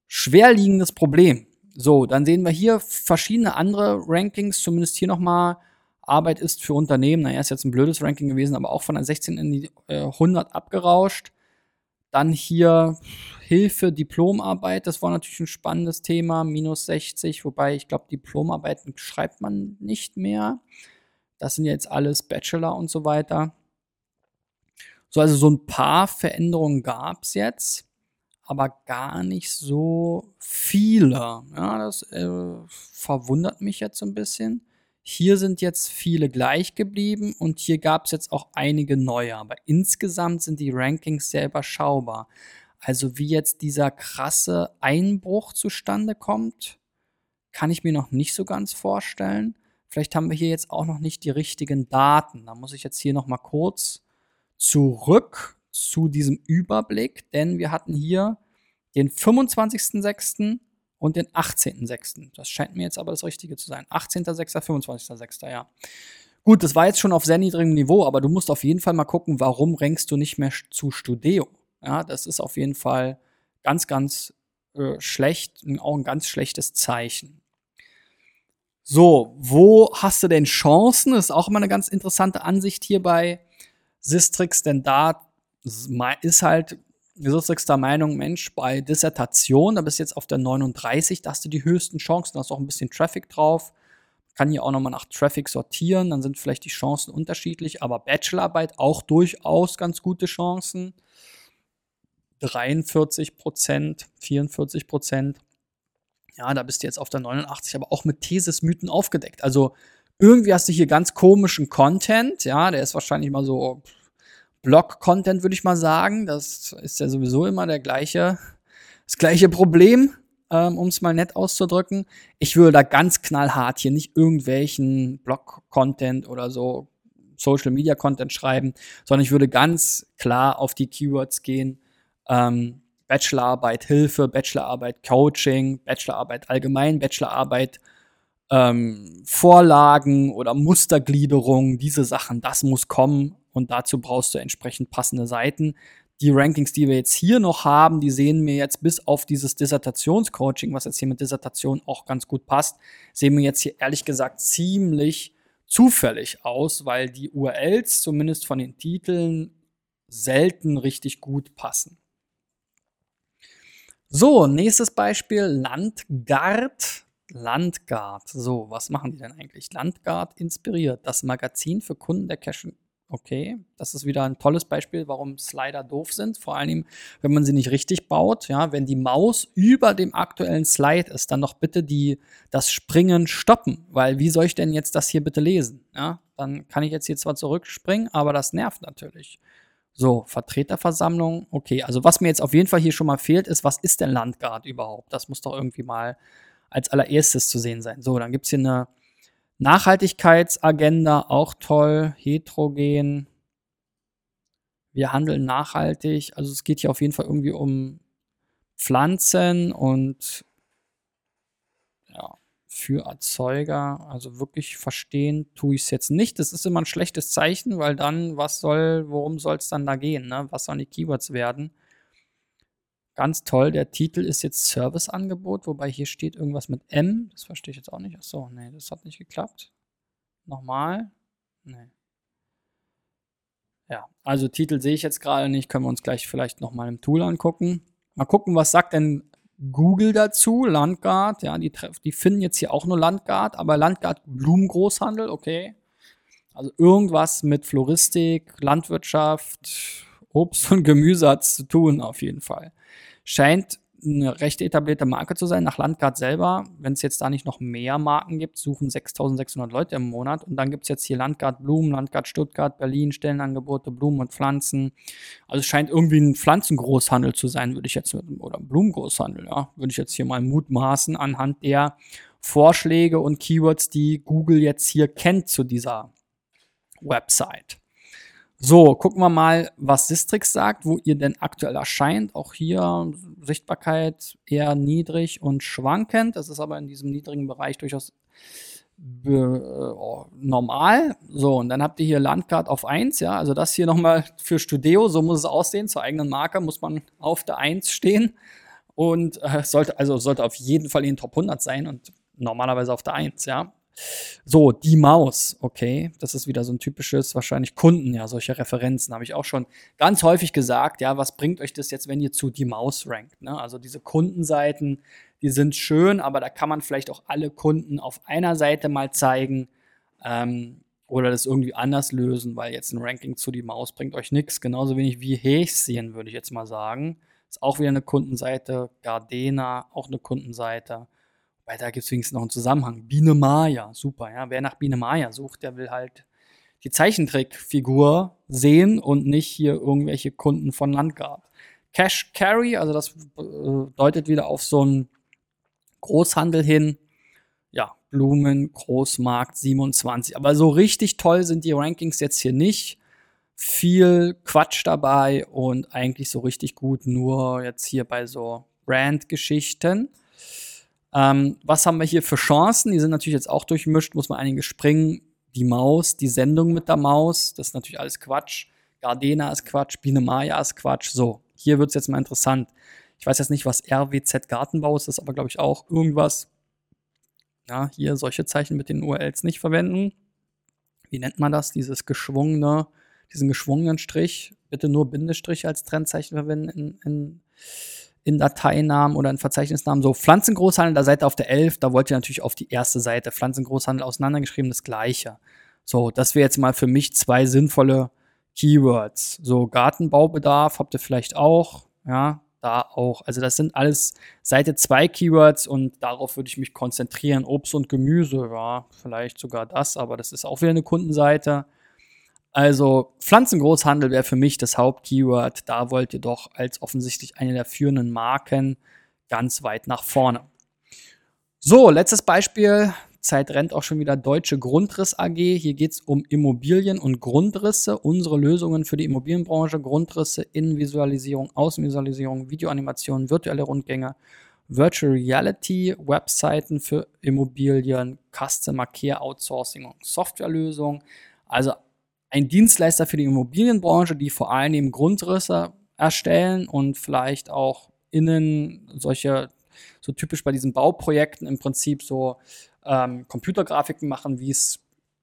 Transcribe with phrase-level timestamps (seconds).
[0.06, 1.46] schwerliegendes Problem.
[1.76, 5.58] So, dann sehen wir hier verschiedene andere Rankings, zumindest hier nochmal.
[6.02, 9.04] Arbeit ist für Unternehmen, naja, ist jetzt ein blödes Ranking gewesen, aber auch von der
[9.04, 11.32] 16 in die äh, 100 abgerauscht.
[12.10, 12.96] Dann hier
[13.42, 19.42] Hilfe, Diplomarbeit, das war natürlich ein spannendes Thema, minus 60, wobei ich glaube, Diplomarbeiten schreibt
[19.42, 20.60] man nicht mehr.
[21.38, 23.54] Das sind jetzt alles Bachelor und so weiter.
[25.11, 27.87] So, also so ein paar Veränderungen gab es jetzt,
[28.45, 31.42] aber gar nicht so viele.
[31.54, 32.28] Ja, das äh,
[32.66, 34.66] verwundert mich jetzt so ein bisschen.
[35.02, 39.54] Hier sind jetzt viele gleich geblieben und hier gab es jetzt auch einige neue, aber
[39.64, 42.28] insgesamt sind die Rankings sehr überschaubar.
[42.80, 46.78] Also wie jetzt dieser krasse Einbruch zustande kommt,
[47.52, 49.57] kann ich mir noch nicht so ganz vorstellen.
[49.88, 52.47] Vielleicht haben wir hier jetzt auch noch nicht die richtigen Daten.
[52.47, 54.02] Da muss ich jetzt hier noch mal kurz
[54.57, 58.38] zurück zu diesem Überblick, denn wir hatten hier
[58.95, 60.59] den 25.06.
[60.99, 62.30] und den 18.06.
[62.35, 63.87] Das scheint mir jetzt aber das Richtige zu sein.
[63.90, 65.68] 18.06., 25.06., ja.
[66.45, 68.95] Gut, das war jetzt schon auf sehr niedrigem Niveau, aber du musst auf jeden Fall
[68.95, 71.49] mal gucken, warum rankst du nicht mehr zu Studeo?
[71.83, 73.18] Ja, das ist auf jeden Fall
[73.62, 74.35] ganz, ganz
[74.75, 77.40] äh, schlecht, auch ein ganz schlechtes Zeichen.
[78.90, 81.12] So, wo hast du denn Chancen?
[81.12, 83.38] Das ist auch immer eine ganz interessante Ansicht hier bei
[84.00, 85.28] Sistrix, denn da
[85.62, 86.78] ist halt
[87.14, 91.45] Sistrix der Meinung, Mensch, bei Dissertation, da bist du jetzt auf der 39, da hast
[91.45, 93.75] du die höchsten Chancen, da hast auch ein bisschen Traffic drauf.
[94.35, 98.78] Kann hier auch nochmal nach Traffic sortieren, dann sind vielleicht die Chancen unterschiedlich, aber Bachelorarbeit
[98.78, 100.95] auch durchaus ganz gute Chancen.
[102.40, 105.38] 43 Prozent, 44 Prozent.
[106.38, 109.42] Ja, da bist du jetzt auf der 89, aber auch mit Thesis-Mythen aufgedeckt.
[109.42, 109.75] Also
[110.18, 113.83] irgendwie hast du hier ganz komischen Content, ja, der ist wahrscheinlich mal so
[114.62, 116.26] Blog-Content, würde ich mal sagen.
[116.26, 118.38] Das ist ja sowieso immer der gleiche,
[119.07, 120.14] das gleiche Problem,
[120.50, 122.07] ähm, um es mal nett auszudrücken.
[122.38, 126.88] Ich würde da ganz knallhart hier nicht irgendwelchen Blog-Content oder so
[127.37, 131.80] Social-Media-Content schreiben, sondern ich würde ganz klar auf die Keywords gehen,
[132.28, 137.80] ähm, Bachelorarbeit Hilfe, Bachelorarbeit Coaching, Bachelorarbeit allgemein, Bachelorarbeit
[138.50, 145.26] ähm, Vorlagen oder Mustergliederung, diese Sachen, das muss kommen und dazu brauchst du entsprechend passende
[145.26, 145.74] Seiten.
[146.20, 149.54] Die Rankings, die wir jetzt hier noch haben, die sehen mir jetzt bis auf dieses
[149.54, 152.76] Dissertationscoaching, was jetzt hier mit Dissertation auch ganz gut passt,
[153.12, 155.34] sehen mir jetzt hier ehrlich gesagt ziemlich
[155.66, 159.54] zufällig aus, weil die URLs zumindest von den Titeln
[160.08, 161.98] selten richtig gut passen.
[164.10, 167.04] So, nächstes Beispiel, Landgard.
[167.30, 168.26] Landgard.
[168.26, 169.70] So, was machen die denn eigentlich?
[169.74, 171.00] Landgard inspiriert.
[171.06, 172.68] Das Magazin für Kunden der Cash.
[173.10, 176.38] Okay, das ist wieder ein tolles Beispiel, warum Slider doof sind.
[176.38, 176.86] Vor allem,
[177.20, 178.48] wenn man sie nicht richtig baut.
[178.48, 182.18] Ja, wenn die Maus über dem aktuellen Slide ist, dann doch bitte die,
[182.50, 183.84] das Springen stoppen.
[183.90, 185.84] Weil wie soll ich denn jetzt das hier bitte lesen?
[185.94, 189.38] Ja, dann kann ich jetzt hier zwar zurückspringen, aber das nervt natürlich.
[190.00, 191.83] So, Vertreterversammlung, okay.
[191.83, 194.11] Also was mir jetzt auf jeden Fall hier schon mal fehlt, ist, was ist denn
[194.11, 195.12] Landgrad überhaupt?
[195.12, 196.17] Das muss doch irgendwie mal
[196.71, 198.00] als allererstes zu sehen sein.
[198.00, 198.87] So, dann gibt es hier eine
[199.59, 203.26] Nachhaltigkeitsagenda, auch toll, heterogen.
[204.93, 206.30] Wir handeln nachhaltig.
[206.37, 207.99] Also es geht hier auf jeden Fall irgendwie um
[208.76, 210.45] Pflanzen und
[212.78, 214.06] für Erzeuger.
[214.08, 216.38] Also wirklich verstehen tue ich es jetzt nicht.
[216.38, 219.97] Das ist immer ein schlechtes Zeichen, weil dann, was soll, worum soll es dann da
[219.97, 220.28] gehen?
[220.28, 220.47] Ne?
[220.50, 221.73] Was sollen die Keywords werden?
[223.14, 227.30] Ganz toll, der Titel ist jetzt Serviceangebot, wobei hier steht irgendwas mit M.
[227.32, 228.17] Das verstehe ich jetzt auch nicht.
[228.17, 229.73] Achso, nee, das hat nicht geklappt.
[230.47, 231.10] Nochmal.
[231.64, 231.88] Nee.
[233.88, 235.69] Ja, also Titel sehe ich jetzt gerade nicht.
[235.69, 237.82] Können wir uns gleich vielleicht nochmal im Tool angucken.
[238.14, 239.27] Mal gucken, was sagt denn
[239.73, 241.73] Google dazu, Landgard, ja, die,
[242.04, 245.75] die finden jetzt hier auch nur Landgard, aber Landgard Blumengroßhandel, okay.
[246.54, 252.73] Also irgendwas mit Floristik, Landwirtschaft, Obst und Gemüse hat zu tun, auf jeden Fall.
[253.25, 255.65] Scheint eine recht etablierte Marke zu sein.
[255.65, 259.97] Nach Landgard selber, wenn es jetzt da nicht noch mehr Marken gibt, suchen 6600 Leute
[259.97, 260.45] im Monat.
[260.45, 264.93] Und dann gibt es jetzt hier Landgard Blumen, Landgard Stuttgart, Berlin, Stellenangebote, Blumen und Pflanzen.
[265.47, 269.91] Also es scheint irgendwie ein Pflanzengroßhandel zu sein, würde ich jetzt, oder Blumengroßhandel, ja, würde
[269.91, 271.97] ich jetzt hier mal mutmaßen anhand der
[272.41, 276.13] Vorschläge und Keywords, die Google jetzt hier kennt zu dieser
[277.00, 277.77] Website.
[278.60, 282.34] So, gucken wir mal, was Sistrix sagt, wo ihr denn aktuell erscheint.
[282.34, 286.34] Auch hier Sichtbarkeit eher niedrig und schwankend.
[286.34, 288.12] Das ist aber in diesem niedrigen Bereich durchaus
[289.26, 291.16] oh, normal.
[291.28, 294.58] So, und dann habt ihr hier Landcard auf 1, ja, also das hier nochmal für
[294.58, 295.88] Studeo, so muss es aussehen.
[295.88, 298.34] Zur eigenen Marke muss man auf der 1 stehen
[298.94, 302.92] und äh, sollte, also sollte auf jeden Fall in den Top 100 sein und normalerweise
[302.92, 303.73] auf der 1, ja.
[304.45, 309.13] So, die Maus, okay, das ist wieder so ein typisches, wahrscheinlich Kunden, ja, solche Referenzen
[309.13, 309.67] habe ich auch schon
[309.99, 313.43] ganz häufig gesagt, ja, was bringt euch das jetzt, wenn ihr zu die Maus rankt,
[313.43, 313.58] ne?
[313.58, 315.02] Also diese Kundenseiten,
[315.43, 319.13] die sind schön, aber da kann man vielleicht auch alle Kunden auf einer Seite mal
[319.13, 319.69] zeigen
[320.25, 324.32] ähm, oder das irgendwie anders lösen, weil jetzt ein Ranking zu die Maus bringt euch
[324.32, 327.19] nichts, genauso wenig wie Häschen, würde ich jetzt mal sagen.
[327.49, 331.06] Ist auch wieder eine Kundenseite, Gardena, auch eine Kundenseite.
[331.69, 333.02] Weil da gibt es wenigstens noch einen Zusammenhang.
[333.02, 334.49] Biene Maya, super, ja.
[334.49, 336.25] Wer nach Biene Maya sucht, der will halt
[336.83, 341.43] die Zeichentrickfigur sehen und nicht hier irgendwelche Kunden von Landgrad.
[341.93, 345.11] Cash Carry, also das äh, deutet wieder auf so einen
[346.00, 346.97] Großhandel hin.
[347.71, 350.39] Ja, Blumen, Großmarkt 27.
[350.39, 352.99] Aber so richtig toll sind die Rankings jetzt hier nicht.
[353.57, 360.09] Viel Quatsch dabei und eigentlich so richtig gut nur jetzt hier bei so Brand-Geschichten.
[361.14, 362.92] Ähm, was haben wir hier für Chancen?
[362.92, 365.23] Die sind natürlich jetzt auch durchmischt, muss man einige springen.
[365.54, 368.66] Die Maus, die Sendung mit der Maus, das ist natürlich alles Quatsch.
[369.00, 371.10] Gardena ist Quatsch, Biene Maya ist Quatsch.
[371.10, 372.68] So, hier wird es jetzt mal interessant.
[373.18, 376.49] Ich weiß jetzt nicht, was RWZ Gartenbau ist, das ist aber, glaube ich, auch irgendwas.
[377.68, 380.12] Ja, hier solche Zeichen mit den URLs nicht verwenden.
[381.10, 381.73] Wie nennt man das?
[381.73, 382.86] Dieses geschwungene,
[383.32, 384.54] diesen geschwungenen Strich.
[384.71, 387.40] Bitte nur Bindestrich als Trennzeichen verwenden in, in,
[388.25, 390.02] in Dateinamen oder in Verzeichnisnamen.
[390.02, 393.00] So, Pflanzengroßhandel, da seid ihr auf der 11, da wollt ihr natürlich auf die erste
[393.00, 393.31] Seite.
[393.33, 395.39] Pflanzengroßhandel auseinandergeschrieben, das gleiche.
[395.85, 398.11] So, das wäre jetzt mal für mich zwei sinnvolle
[398.57, 399.39] Keywords.
[399.43, 403.23] So, Gartenbaubedarf habt ihr vielleicht auch, ja, da auch.
[403.25, 407.45] Also das sind alles Seite 2 Keywords und darauf würde ich mich konzentrieren.
[407.45, 411.67] Obst und Gemüse, ja, vielleicht sogar das, aber das ist auch wieder eine Kundenseite.
[412.52, 415.69] Also Pflanzengroßhandel wäre für mich das Hauptkeyword.
[415.69, 418.78] Da wollt ihr doch als offensichtlich eine der führenden Marken
[419.28, 420.41] ganz weit nach vorne.
[421.61, 422.93] So, letztes Beispiel.
[423.21, 425.37] Zeit rennt auch schon wieder Deutsche Grundriss AG.
[425.37, 427.99] Hier geht es um Immobilien und Grundrisse.
[427.99, 434.15] Unsere Lösungen für die Immobilienbranche, Grundrisse, Innenvisualisierung, Außenvisualisierung, Videoanimation, virtuelle Rundgänge,
[434.69, 441.02] Virtual Reality, Webseiten für Immobilien, Customer Care Outsourcing und Softwarelösungen.
[441.47, 441.73] Also
[442.30, 448.91] ein Dienstleister für die Immobilienbranche, die vor allem eben Grundrisse erstellen und vielleicht auch innen
[448.97, 449.50] solche,
[450.00, 452.36] so typisch bei diesen Bauprojekten im Prinzip so
[452.84, 454.80] ähm, Computergrafiken machen, wie es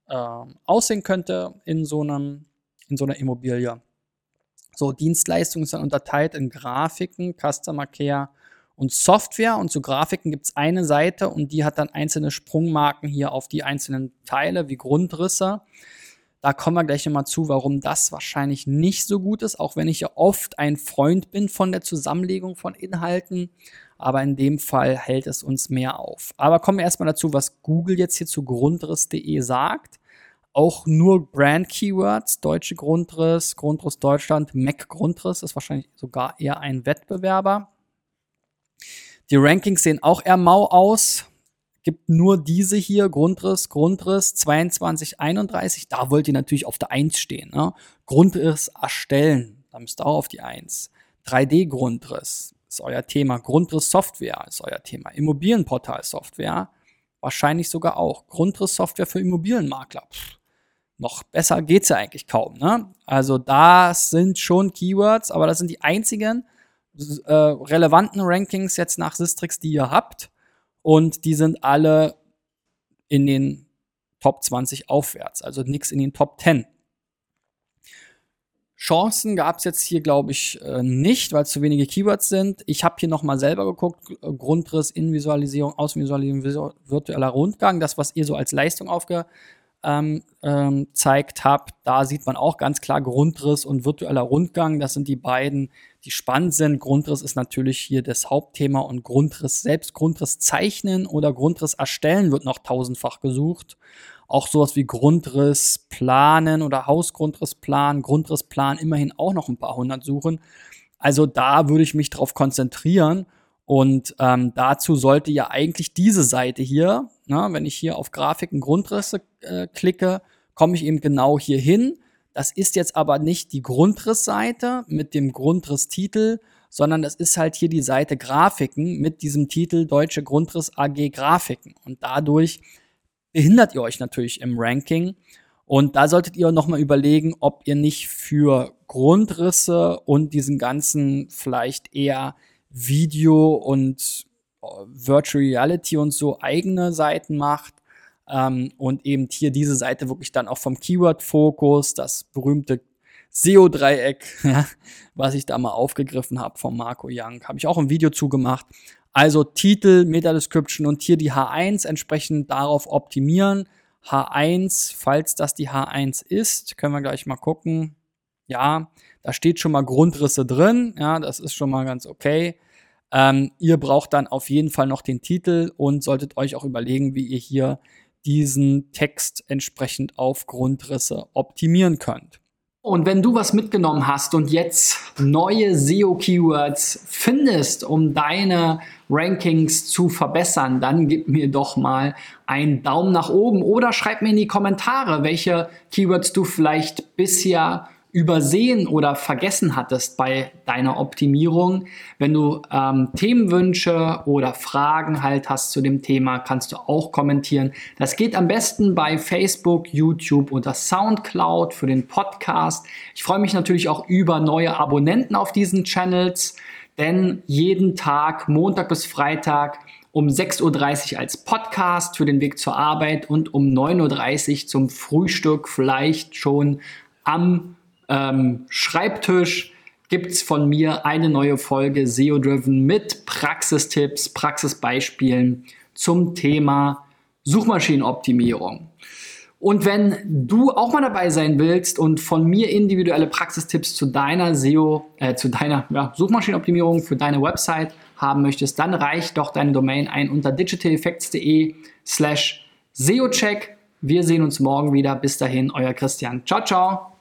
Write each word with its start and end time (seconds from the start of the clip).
ähm, 0.09 0.55
aussehen 0.65 1.03
könnte 1.03 1.53
in 1.65 1.85
so 1.85 2.01
einem, 2.01 2.45
in 2.87 2.97
so 2.97 3.05
einer 3.05 3.17
Immobilie. 3.17 3.81
So, 4.75 4.91
Dienstleistungen 4.91 5.65
sind 5.65 5.81
unterteilt 5.81 6.35
in 6.35 6.49
Grafiken, 6.49 7.35
Customer 7.35 7.87
Care 7.87 8.29
und 8.75 8.91
Software. 8.91 9.57
Und 9.57 9.71
zu 9.71 9.81
Grafiken 9.81 10.31
gibt 10.31 10.47
es 10.47 10.55
eine 10.55 10.83
Seite 10.83 11.29
und 11.29 11.51
die 11.51 11.63
hat 11.63 11.77
dann 11.77 11.89
einzelne 11.89 12.29
Sprungmarken 12.29 13.07
hier 13.07 13.31
auf 13.31 13.47
die 13.47 13.63
einzelnen 13.63 14.11
Teile 14.25 14.67
wie 14.67 14.75
Grundrisse. 14.75 15.61
Da 16.45 16.53
kommen 16.53 16.75
wir 16.77 16.83
gleich 16.83 17.03
nochmal 17.07 17.25
zu, 17.25 17.49
warum 17.49 17.81
das 17.81 18.11
wahrscheinlich 18.11 18.67
nicht 18.67 19.07
so 19.07 19.19
gut 19.19 19.41
ist, 19.41 19.59
auch 19.59 19.75
wenn 19.75 19.87
ich 19.87 20.01
ja 20.01 20.11
oft 20.13 20.59
ein 20.59 20.77
Freund 20.77 21.31
bin 21.31 21.49
von 21.49 21.71
der 21.71 21.81
Zusammenlegung 21.81 22.55
von 22.55 22.75
Inhalten. 22.75 23.49
Aber 23.97 24.21
in 24.21 24.35
dem 24.35 24.59
Fall 24.59 24.95
hält 24.95 25.25
es 25.25 25.41
uns 25.41 25.69
mehr 25.69 25.99
auf. 25.99 26.35
Aber 26.37 26.59
kommen 26.59 26.77
wir 26.77 26.85
erstmal 26.85 27.07
dazu, 27.07 27.33
was 27.33 27.63
Google 27.63 27.97
jetzt 27.97 28.17
hier 28.17 28.27
zu 28.27 28.43
grundriss.de 28.43 29.39
sagt. 29.39 29.99
Auch 30.53 30.85
nur 30.85 31.31
Brand-Keywords, 31.31 32.41
deutsche 32.41 32.75
Grundriss, 32.75 33.55
Grundriss 33.55 33.97
Deutschland, 33.97 34.53
Mac 34.53 34.87
Grundriss 34.87 35.41
ist 35.41 35.55
wahrscheinlich 35.55 35.89
sogar 35.95 36.39
eher 36.39 36.59
ein 36.59 36.85
Wettbewerber. 36.85 37.69
Die 39.31 39.37
Rankings 39.37 39.81
sehen 39.81 40.03
auch 40.03 40.23
eher 40.23 40.37
mau 40.37 40.67
aus 40.67 41.25
gibt 41.85 42.09
nur 42.09 42.37
diese 42.37 42.75
hier, 42.75 43.07
Grundriss, 43.07 43.69
Grundriss 43.69 44.33
22, 44.33 45.21
31. 45.21 45.87
Da 45.87 46.09
wollt 46.09 46.27
ihr 46.27 46.33
natürlich 46.33 46.65
auf 46.65 46.77
der 46.77 46.91
1 46.91 47.17
stehen. 47.17 47.51
Ne? 47.53 47.73
Grundriss 48.05 48.69
erstellen, 48.69 49.63
da 49.71 49.79
müsst 49.79 50.01
ihr 50.01 50.05
auch 50.05 50.17
auf 50.17 50.27
die 50.27 50.41
1. 50.41 50.89
3D-Grundriss 51.25 52.55
ist 52.67 52.81
euer 52.81 53.05
Thema. 53.05 53.37
Grundriss-Software 53.37 54.45
ist 54.47 54.61
euer 54.61 54.81
Thema. 54.81 55.11
Immobilienportal-Software 55.11 56.69
wahrscheinlich 57.21 57.69
sogar 57.69 57.97
auch. 57.97 58.27
Grundriss-Software 58.27 59.05
für 59.05 59.19
Immobilienmakler. 59.19 60.03
Pff, 60.11 60.39
noch 60.97 61.23
besser 61.23 61.61
geht's 61.61 61.89
ja 61.89 61.97
eigentlich 61.97 62.25
kaum. 62.25 62.55
Ne? 62.55 62.91
Also 63.05 63.37
das 63.37 64.09
sind 64.09 64.39
schon 64.39 64.73
Keywords, 64.73 65.29
aber 65.29 65.45
das 65.45 65.59
sind 65.59 65.69
die 65.69 65.81
einzigen 65.81 66.45
äh, 67.25 67.33
relevanten 67.33 68.21
Rankings 68.21 68.75
jetzt 68.75 68.97
nach 68.97 69.15
Sistrix, 69.15 69.59
die 69.59 69.71
ihr 69.71 69.91
habt 69.91 70.31
und 70.85 71.25
die 71.25 71.33
sind 71.33 71.63
alle 71.63 72.13
in 73.07 73.25
den 73.25 73.65
Top 74.19 74.43
20 74.43 74.87
aufwärts, 74.87 75.41
also 75.41 75.63
nichts 75.63 75.91
in 75.91 75.97
den 75.97 76.13
Top 76.13 76.39
10. 76.39 76.67
Chancen 78.77 79.35
gab 79.35 79.57
es 79.57 79.63
jetzt 79.63 79.81
hier, 79.81 80.01
glaube 80.01 80.31
ich, 80.31 80.61
äh, 80.61 80.83
nicht, 80.83 81.33
weil 81.33 81.47
zu 81.47 81.63
wenige 81.63 81.87
Keywords 81.87 82.29
sind. 82.29 82.61
Ich 82.67 82.83
habe 82.83 82.97
hier 82.99 83.09
nochmal 83.09 83.39
selber 83.39 83.65
geguckt, 83.65 84.13
Grundriss, 84.21 84.91
Innenvisualisierung, 84.91 85.73
Außenvisualisierung, 85.73 86.73
virtueller 86.85 87.29
Rundgang, 87.29 87.79
das, 87.79 87.97
was 87.97 88.15
ihr 88.15 88.25
so 88.25 88.35
als 88.35 88.51
Leistung 88.51 88.87
aufge 88.87 89.25
ähm, 89.85 90.23
ähm, 90.41 90.87
zeigt 90.93 91.45
habt. 91.45 91.75
Da 91.83 92.05
sieht 92.05 92.25
man 92.25 92.35
auch 92.35 92.57
ganz 92.57 92.81
klar 92.81 93.01
Grundriss 93.01 93.63
und 93.63 93.85
virtueller 93.85 94.21
Rundgang. 94.21 94.79
Das 94.79 94.93
sind 94.93 95.07
die 95.07 95.15
beiden, 95.15 95.71
die 96.03 96.11
spannend 96.11 96.53
sind. 96.53 96.79
Grundriss 96.79 97.21
ist 97.21 97.35
natürlich 97.35 97.77
hier 97.77 98.01
das 98.01 98.29
Hauptthema 98.29 98.79
und 98.79 99.03
Grundriss 99.03 99.61
selbst, 99.61 99.93
Grundriss 99.93 100.39
zeichnen 100.39 101.05
oder 101.05 101.31
Grundriss 101.31 101.75
erstellen 101.75 102.31
wird 102.31 102.43
noch 102.43 102.59
tausendfach 102.59 103.21
gesucht. 103.21 103.77
Auch 104.27 104.47
sowas 104.47 104.75
wie 104.75 104.85
Grundriss 104.85 105.85
planen 105.89 106.63
oder 106.63 106.87
Hausgrundrissplan, 106.87 108.01
Grundrissplan 108.01 108.79
immerhin 108.79 109.13
auch 109.17 109.33
noch 109.33 109.49
ein 109.49 109.57
paar 109.57 109.75
hundert 109.75 110.03
suchen. 110.03 110.39
Also 110.97 111.27
da 111.27 111.69
würde 111.69 111.83
ich 111.83 111.93
mich 111.93 112.09
drauf 112.09 112.33
konzentrieren 112.33 113.27
und 113.65 114.15
ähm, 114.19 114.53
dazu 114.53 114.95
sollte 114.95 115.31
ja 115.31 115.49
eigentlich 115.49 115.93
diese 115.93 116.23
Seite 116.23 116.61
hier, 116.61 117.09
na, 117.25 117.51
wenn 117.51 117.65
ich 117.65 117.75
hier 117.75 117.97
auf 117.97 118.11
Grafiken 118.11 118.59
Grundrisse 118.59 119.21
äh, 119.41 119.67
klicke, 119.67 120.21
komme 120.53 120.75
ich 120.75 120.85
eben 120.85 121.01
genau 121.01 121.39
hier 121.39 121.59
hin. 121.59 121.97
Das 122.33 122.51
ist 122.51 122.75
jetzt 122.75 122.95
aber 122.95 123.17
nicht 123.17 123.53
die 123.53 123.61
Grundrissseite 123.61 124.83
mit 124.87 125.13
dem 125.13 125.31
Grundrisstitel, 125.31 126.39
sondern 126.69 127.01
das 127.01 127.15
ist 127.15 127.37
halt 127.37 127.55
hier 127.55 127.69
die 127.69 127.81
Seite 127.81 128.17
Grafiken 128.17 128.99
mit 128.99 129.21
diesem 129.21 129.47
Titel 129.47 129.87
Deutsche 129.87 130.21
Grundriss 130.21 130.71
AG 130.75 131.09
Grafiken. 131.11 131.73
Und 131.85 132.03
dadurch 132.03 132.61
behindert 133.31 133.73
ihr 133.73 133.81
euch 133.81 133.99
natürlich 133.99 134.41
im 134.41 134.59
Ranking. 134.59 135.15
Und 135.65 135.95
da 135.95 136.07
solltet 136.07 136.37
ihr 136.37 136.51
nochmal 136.51 136.79
überlegen, 136.79 137.33
ob 137.39 137.61
ihr 137.65 137.75
nicht 137.75 138.09
für 138.09 138.75
Grundrisse 138.87 139.99
und 140.01 140.33
diesen 140.33 140.59
ganzen 140.59 141.29
vielleicht 141.31 141.95
eher 141.95 142.35
Video 142.75 143.55
und 143.55 144.25
äh, 144.61 144.67
Virtual 144.87 145.43
Reality 145.43 145.97
und 145.97 146.11
so 146.11 146.39
eigene 146.41 146.91
Seiten 146.91 147.37
macht 147.37 147.73
ähm, 148.27 148.71
und 148.77 149.05
eben 149.05 149.27
hier 149.31 149.51
diese 149.51 149.75
Seite 149.75 150.09
wirklich 150.09 150.31
dann 150.31 150.47
auch 150.47 150.57
vom 150.57 150.79
Keyword-Fokus, 150.79 151.93
das 151.93 152.25
berühmte 152.25 152.81
SEO-Dreieck, 153.29 154.25
was 155.15 155.33
ich 155.33 155.45
da 155.45 155.57
mal 155.57 155.71
aufgegriffen 155.71 156.39
habe 156.39 156.57
von 156.57 156.75
Marco 156.75 157.07
Young, 157.09 157.43
habe 157.45 157.57
ich 157.57 157.67
auch 157.67 157.77
ein 157.77 157.89
Video 157.89 158.09
zugemacht. 158.09 158.65
Also 159.13 159.45
Titel, 159.45 160.03
Meta-Description 160.03 160.85
und 160.85 161.01
hier 161.01 161.15
die 161.15 161.31
H1 161.31 161.87
entsprechend 161.87 162.51
darauf 162.51 162.87
optimieren. 162.87 163.69
H1, 164.05 164.93
falls 164.95 165.35
das 165.35 165.53
die 165.53 165.69
H1 165.69 166.25
ist, 166.27 166.75
können 166.77 166.93
wir 166.93 167.01
gleich 167.01 167.25
mal 167.25 167.37
gucken. 167.37 167.95
Ja, 168.47 168.91
da 169.25 169.33
steht 169.33 169.59
schon 169.59 169.71
mal 169.71 169.81
Grundrisse 169.81 170.45
drin. 170.45 170.93
Ja, 170.99 171.19
das 171.19 171.39
ist 171.39 171.55
schon 171.55 171.71
mal 171.71 171.83
ganz 171.83 172.05
okay. 172.05 172.57
Ähm, 173.11 173.51
ihr 173.57 173.77
braucht 173.77 174.13
dann 174.13 174.27
auf 174.27 174.51
jeden 174.51 174.69
Fall 174.69 174.85
noch 174.85 175.01
den 175.01 175.21
Titel 175.21 175.71
und 175.77 176.03
solltet 176.03 176.37
euch 176.37 176.55
auch 176.55 176.63
überlegen, 176.63 177.15
wie 177.15 177.25
ihr 177.25 177.39
hier 177.39 177.79
diesen 178.23 178.91
Text 178.91 179.43
entsprechend 179.47 180.19
auf 180.19 180.45
Grundrisse 180.45 181.25
optimieren 181.33 181.97
könnt. 181.97 182.39
Und 182.83 183.07
wenn 183.07 183.23
du 183.23 183.33
was 183.33 183.53
mitgenommen 183.53 184.05
hast 184.05 184.35
und 184.35 184.51
jetzt 184.51 184.99
neue 185.19 185.75
SEO-Keywords 185.75 187.03
findest, 187.07 187.83
um 187.83 188.13
deine 188.13 188.79
Rankings 189.09 189.87
zu 189.87 190.07
verbessern, 190.07 190.81
dann 190.81 191.07
gib 191.07 191.27
mir 191.27 191.49
doch 191.49 191.77
mal 191.77 192.13
einen 192.45 192.83
Daumen 192.83 193.11
nach 193.11 193.31
oben 193.31 193.63
oder 193.63 193.91
schreib 193.91 194.21
mir 194.21 194.29
in 194.29 194.37
die 194.37 194.45
Kommentare, 194.45 195.23
welche 195.23 195.69
Keywords 195.89 196.31
du 196.31 196.43
vielleicht 196.43 197.15
bisher 197.15 197.89
übersehen 198.15 198.87
oder 198.87 199.13
vergessen 199.13 199.75
hattest 199.75 200.15
bei 200.15 200.49
deiner 200.65 200.97
Optimierung. 201.01 201.87
Wenn 202.17 202.31
du 202.33 202.61
ähm, 202.71 203.09
Themenwünsche 203.13 204.21
oder 204.25 204.53
Fragen 204.53 205.21
halt 205.21 205.49
hast 205.49 205.73
zu 205.73 205.81
dem 205.81 206.01
Thema, 206.01 206.39
kannst 206.39 206.71
du 206.71 206.77
auch 206.77 207.11
kommentieren. 207.11 207.73
Das 207.99 208.15
geht 208.15 208.33
am 208.33 208.47
besten 208.47 208.95
bei 208.95 209.17
Facebook, 209.17 209.93
YouTube 209.93 210.53
oder 210.53 210.73
Soundcloud 210.73 211.73
für 211.73 211.87
den 211.87 212.07
Podcast. 212.07 212.85
Ich 213.13 213.23
freue 213.23 213.39
mich 213.39 213.53
natürlich 213.53 213.89
auch 213.89 214.07
über 214.07 214.39
neue 214.39 214.77
Abonnenten 214.77 215.35
auf 215.35 215.51
diesen 215.51 215.83
Channels 215.83 216.55
denn 216.97 217.43
jeden 217.45 217.97
Tag, 217.97 218.47
Montag 218.47 218.87
bis 218.87 219.05
Freitag, 219.05 219.79
um 220.13 220.27
6.30 220.27 221.13
Uhr 221.15 221.19
als 221.19 221.35
Podcast 221.35 222.15
für 222.15 222.23
den 222.23 222.39
Weg 222.39 222.57
zur 222.57 222.77
Arbeit 222.77 223.29
und 223.29 223.53
um 223.53 223.67
9.30 223.73 224.61
Uhr 224.61 224.67
zum 224.67 224.89
Frühstück, 224.89 225.67
vielleicht 225.67 226.37
schon 226.37 226.79
am 227.25 227.75
ähm, 228.09 228.65
Schreibtisch, 228.69 229.73
gibt 230.09 230.27
es 230.27 230.41
von 230.41 230.69
mir 230.69 231.05
eine 231.05 231.29
neue 231.29 231.57
Folge 231.57 232.07
SEO 232.07 232.39
Driven 232.39 232.85
mit 232.85 233.25
Praxistipps, 233.25 234.29
Praxisbeispielen 234.29 235.65
zum 235.93 236.35
Thema 236.35 237.05
Suchmaschinenoptimierung. 237.43 238.89
Und 239.59 239.85
wenn 239.85 240.17
du 240.25 240.71
auch 240.71 240.93
mal 240.93 241.01
dabei 241.01 241.29
sein 241.29 241.57
willst 241.57 241.97
und 241.97 242.19
von 242.19 242.45
mir 242.45 242.69
individuelle 242.69 243.25
Praxistipps 243.25 243.95
zu 243.95 244.05
deiner 244.05 244.53
SEO, 244.53 245.05
äh, 245.17 245.35
zu 245.35 245.49
deiner 245.49 245.85
ja, 245.89 246.13
Suchmaschinenoptimierung 246.15 247.01
für 247.01 247.15
deine 247.15 247.41
Website 247.41 247.95
haben 248.17 248.41
möchtest, 248.41 248.77
dann 248.77 248.93
reicht 248.93 249.37
doch 249.37 249.51
deine 249.51 249.71
Domain 249.71 250.07
ein 250.07 250.29
unter 250.29 250.51
digitaleffects.de 250.51 251.73
slash 252.05 252.65
SEOcheck. 252.93 253.77
Wir 254.01 254.23
sehen 254.23 254.43
uns 254.43 254.59
morgen 254.59 254.93
wieder. 254.93 255.15
Bis 255.15 255.37
dahin, 255.37 255.71
euer 255.71 255.93
Christian. 255.93 256.43
Ciao, 256.45 256.63
ciao. 256.63 257.14